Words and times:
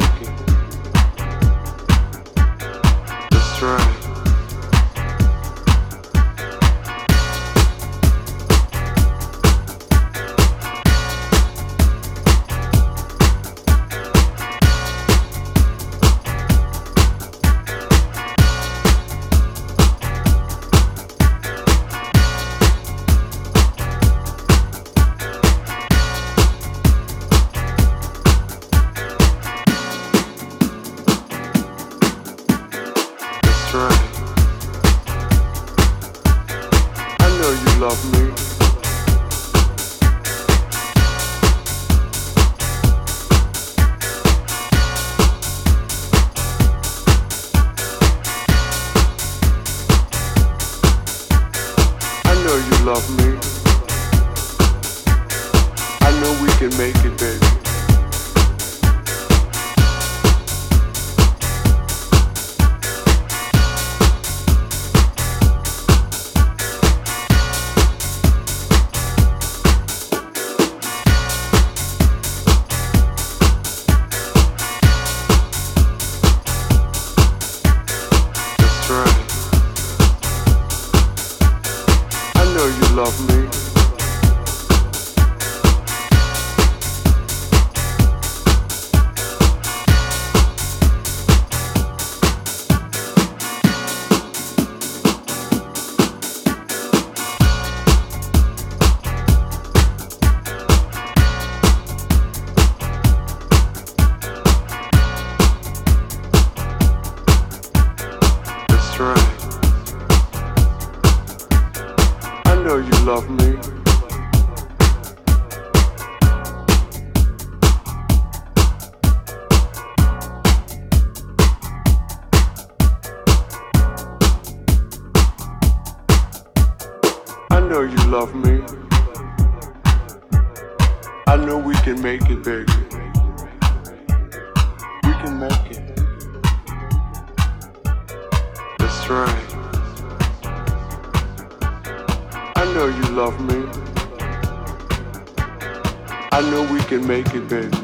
smoking. 0.00 0.34
right. 3.62 3.93
That's 108.96 109.00
right. 109.00 109.34
I 112.46 112.54
know 112.62 112.76
you 112.76 112.92
love 113.04 113.28
me. 113.28 113.58
I 127.50 127.58
know 127.58 127.80
you 127.80 127.96
love 128.06 128.32
me. 128.36 128.62
I 131.26 131.36
know 131.36 131.58
we 131.58 131.74
can 131.76 132.00
make 132.00 132.30
it, 132.30 132.44
baby. 132.44 132.83
That's 139.06 139.12
right. 139.12 139.44
I 142.56 142.64
know 142.72 142.86
you 142.86 143.02
love 143.14 143.38
me. 143.38 143.68
I 146.32 146.40
know 146.50 146.62
we 146.72 146.80
can 146.84 147.06
make 147.06 147.34
it, 147.34 147.46
baby. 147.46 147.83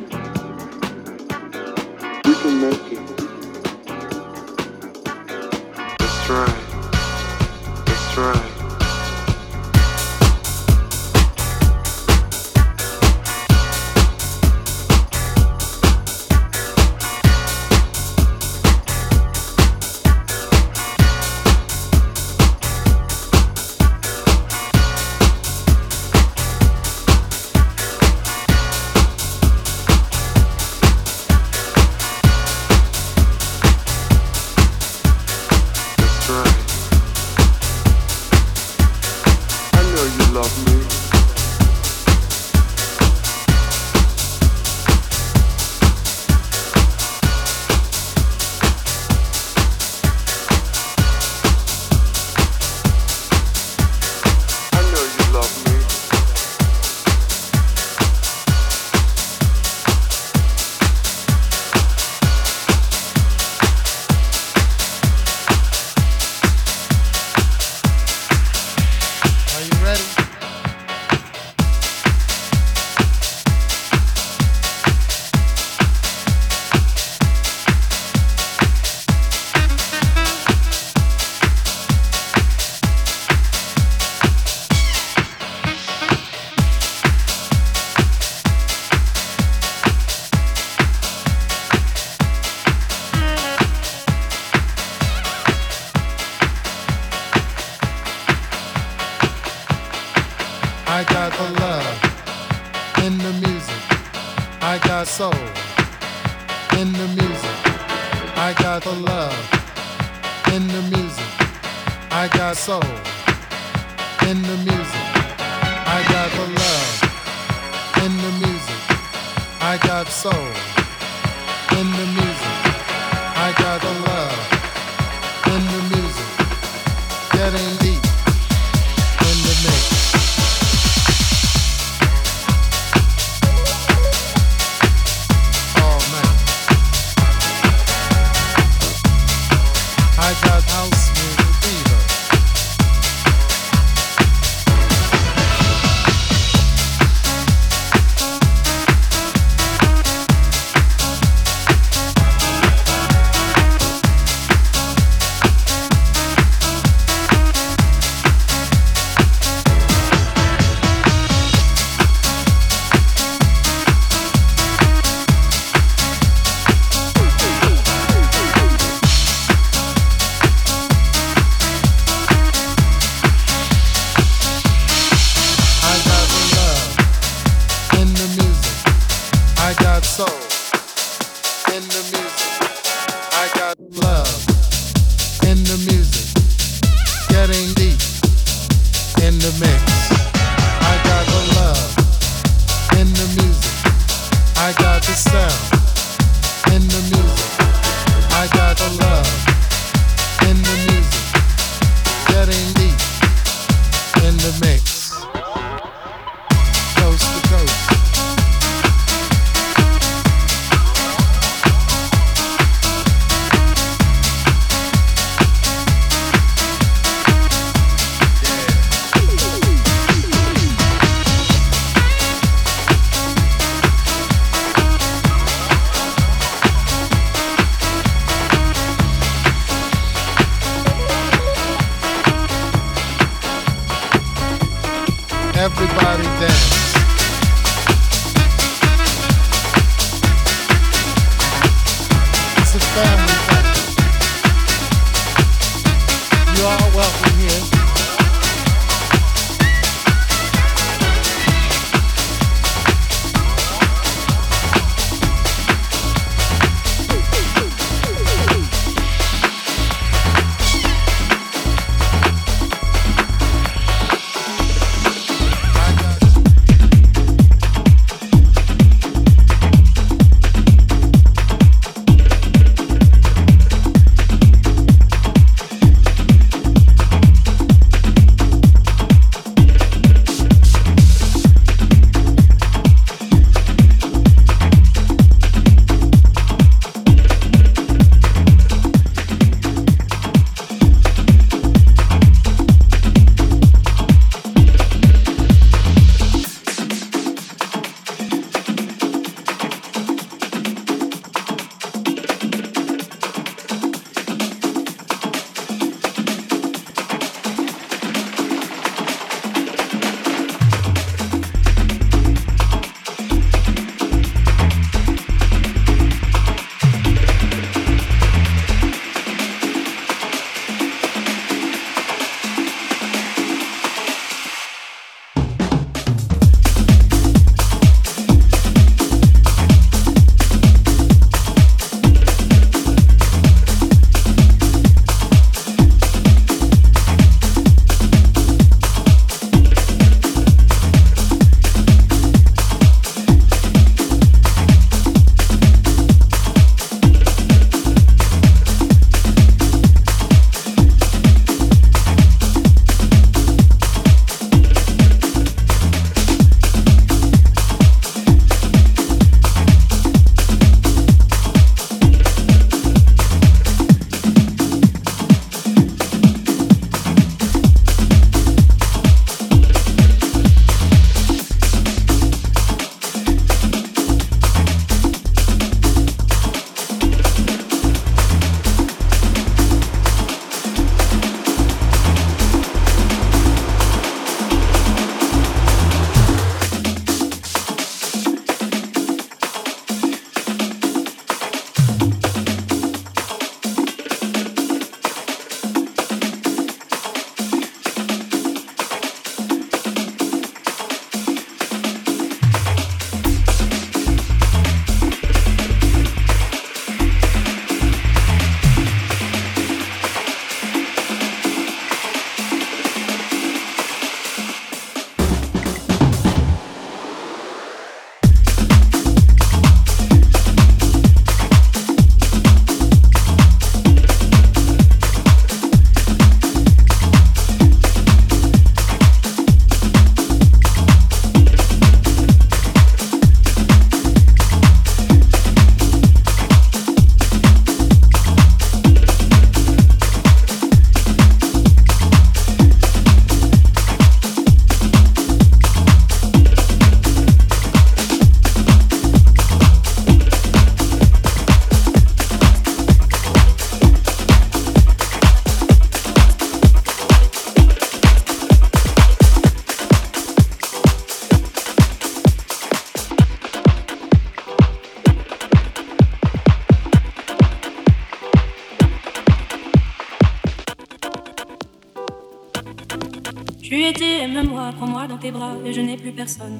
et 475.64 475.72
je 475.72 475.80
n'ai 475.80 475.96
plus 475.96 476.12
personne. 476.12 476.58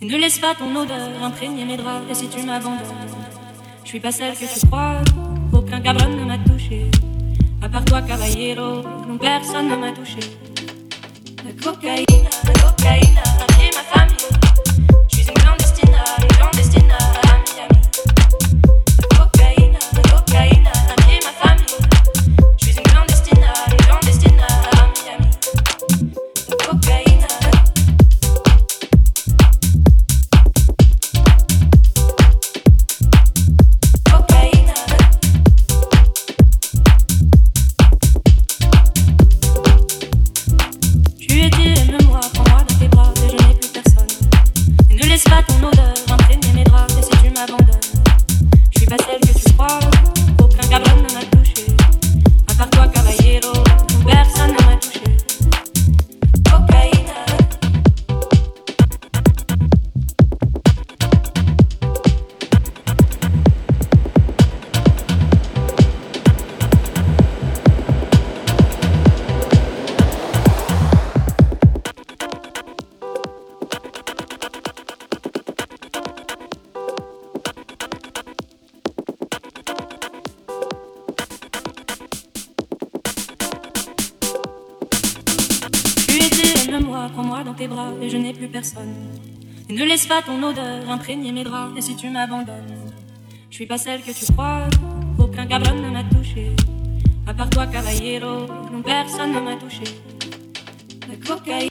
Ne 0.00 0.16
laisse 0.16 0.38
pas 0.38 0.54
ton 0.54 0.74
odeur 0.76 1.08
imprégner 1.22 1.64
mes 1.64 1.76
draps 1.76 2.10
et 2.10 2.14
si 2.14 2.28
tu 2.28 2.42
m'abandonnes, 2.42 3.10
je 3.84 3.88
suis 3.88 4.00
pas 4.00 4.12
celle 4.12 4.34
que 4.34 4.44
tu 4.44 4.66
crois. 4.66 4.96
Aucun 5.52 5.80
cabron 5.80 6.08
ne 6.10 6.24
m'a 6.24 6.38
touché, 6.38 6.86
à 7.62 7.68
part 7.68 7.84
toi, 7.84 8.02
caballero, 8.02 8.82
personne 9.20 9.68
ne 9.68 9.76
m'a 9.76 9.92
touché. 9.92 10.20
mes 91.16 91.44
draps. 91.44 91.76
Et 91.76 91.80
si 91.80 91.96
tu 91.96 92.10
m'abandonnes, 92.10 92.92
je 93.50 93.54
suis 93.54 93.66
pas 93.66 93.78
celle 93.78 94.02
que 94.02 94.12
tu 94.12 94.30
crois. 94.32 94.68
Aucun 95.18 95.46
cabron 95.46 95.74
ne 95.80 95.90
m'a 95.90 96.04
touché. 96.04 96.52
À 97.26 97.34
part 97.34 97.50
toi, 97.50 97.66
caballero, 97.66 98.46
non, 98.72 98.82
personne 98.82 99.32
ne 99.32 99.40
m'a 99.40 99.56
touché. 99.56 99.84
La 101.08 101.16
cocaïne. 101.16 101.67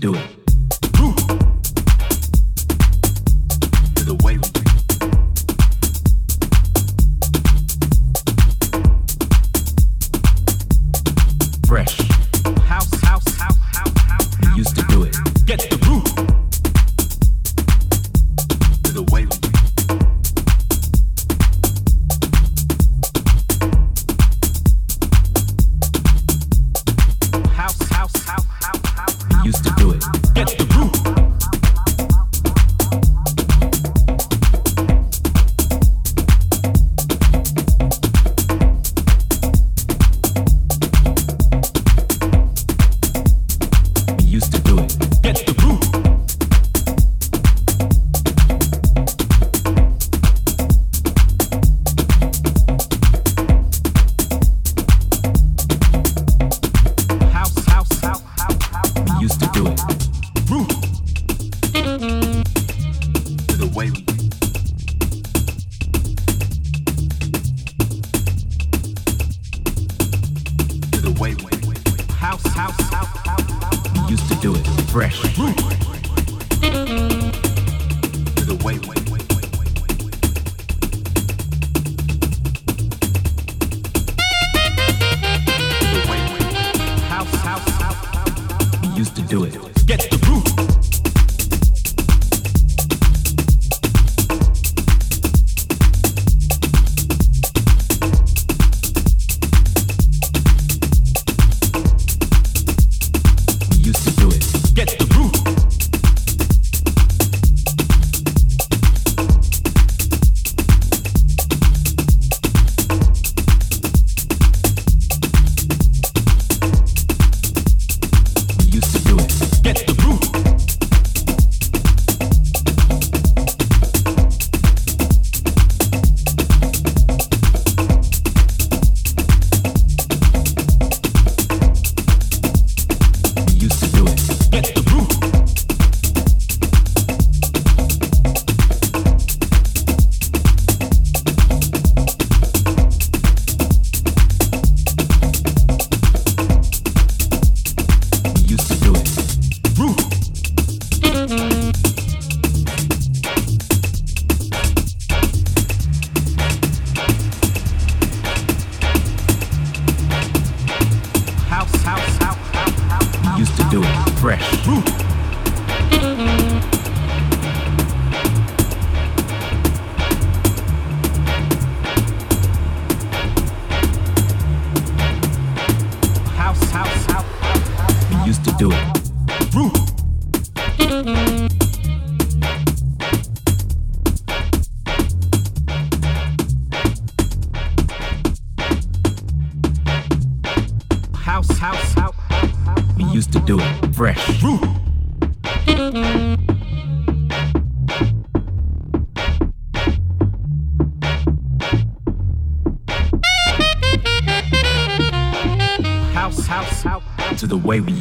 Do 0.00 0.14
it. 0.14 1.45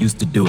used 0.06 0.20
to 0.20 0.26
do 0.28 0.45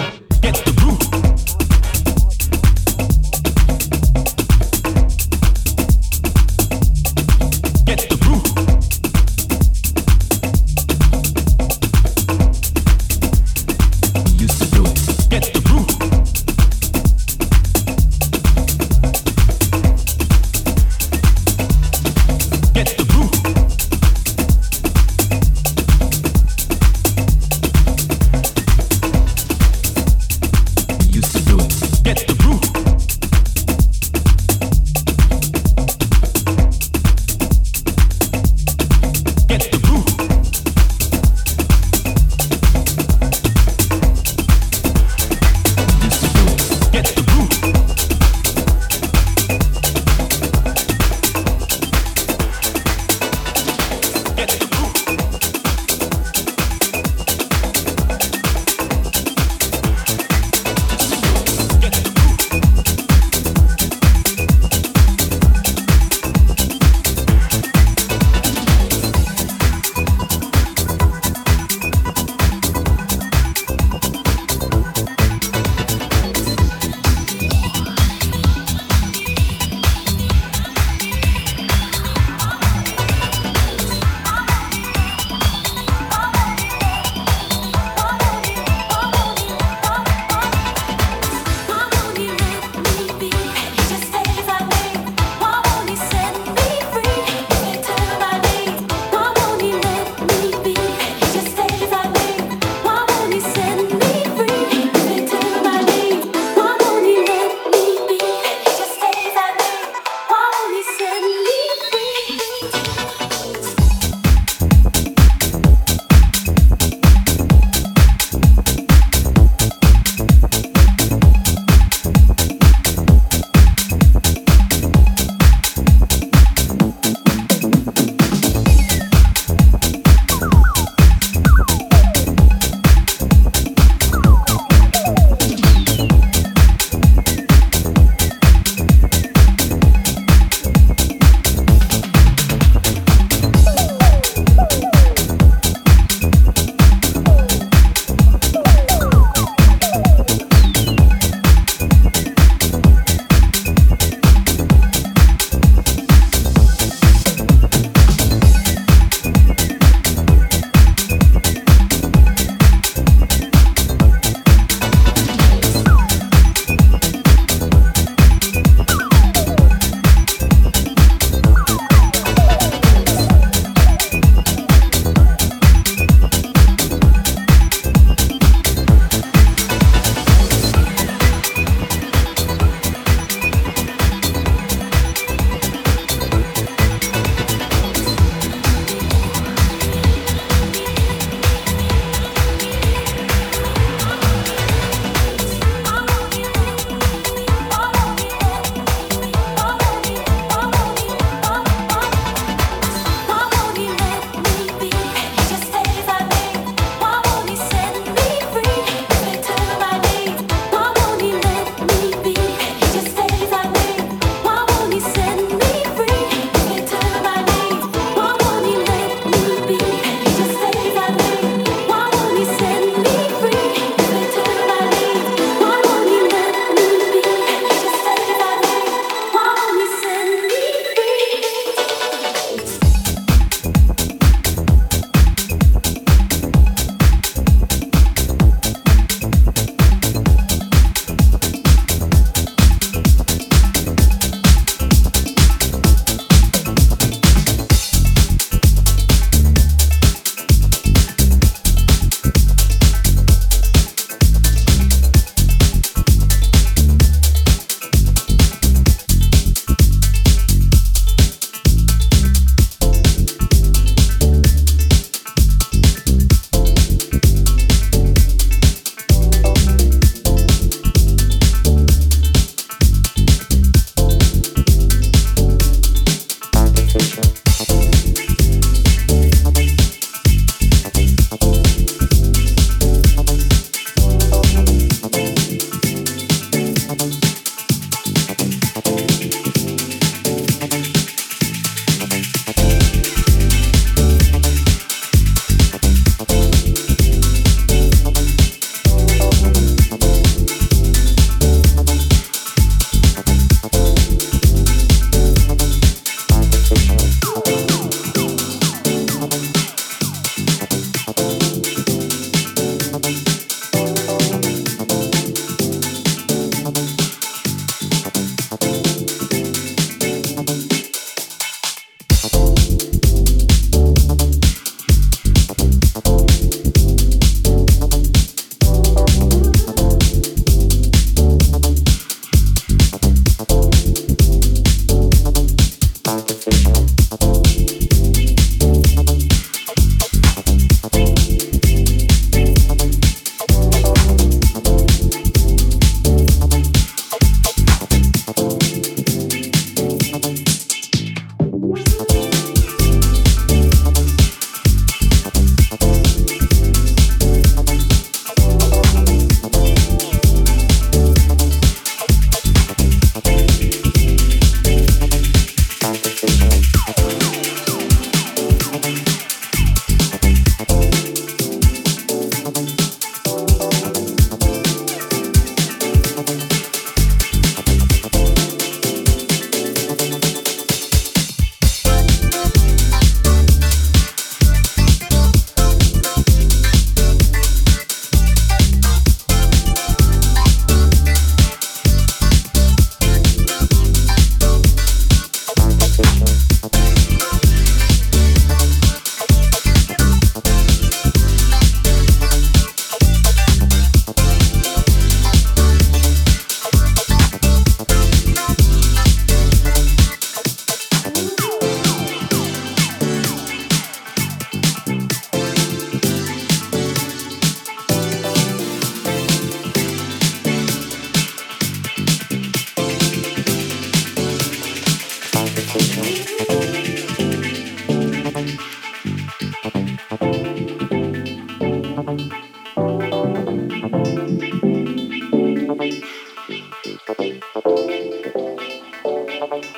Thank 439.62 439.76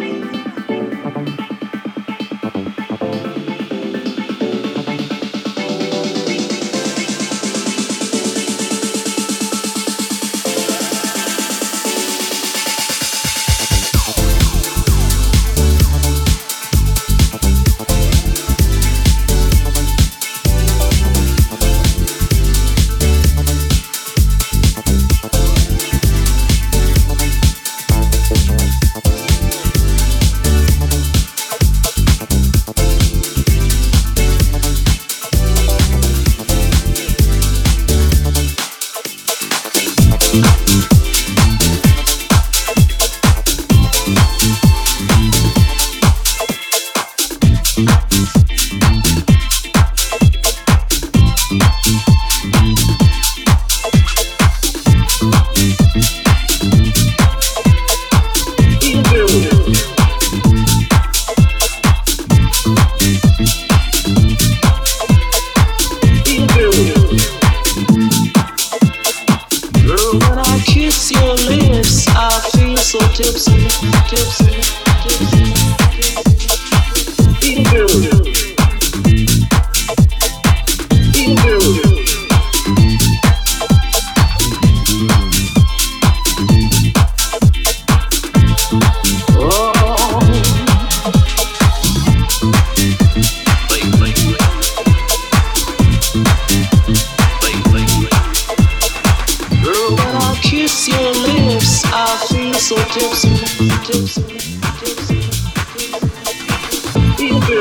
you. 0.00 0.17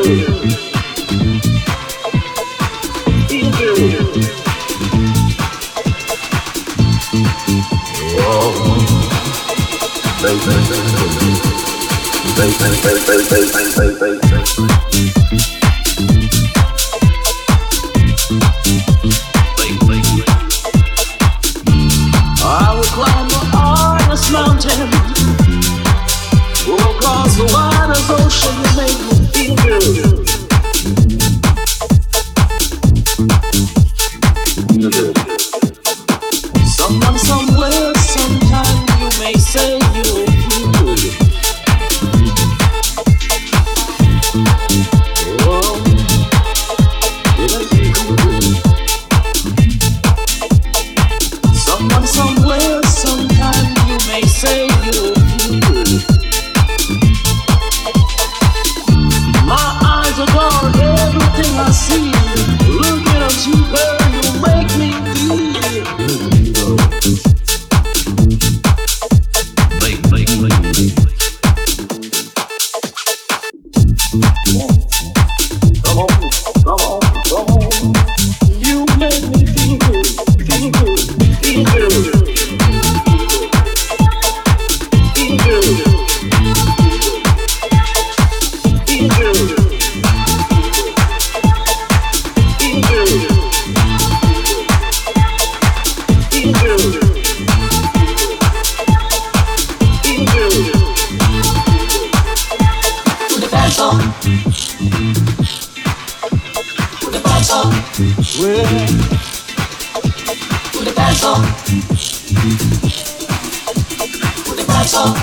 baby, 0.07 0.23
baby, 12.73 13.03
baby, 13.05 13.23
baby, 13.29 13.51
baby, 13.75 13.99
baby. 13.99 14.16
on. 107.51 107.71
Put 110.73 110.85
the 110.85 110.93
bass 110.95 111.23
on. 111.23 111.41
Put 114.45 114.57
the 114.57 114.65
pants 114.67 114.95
on. 114.95 115.15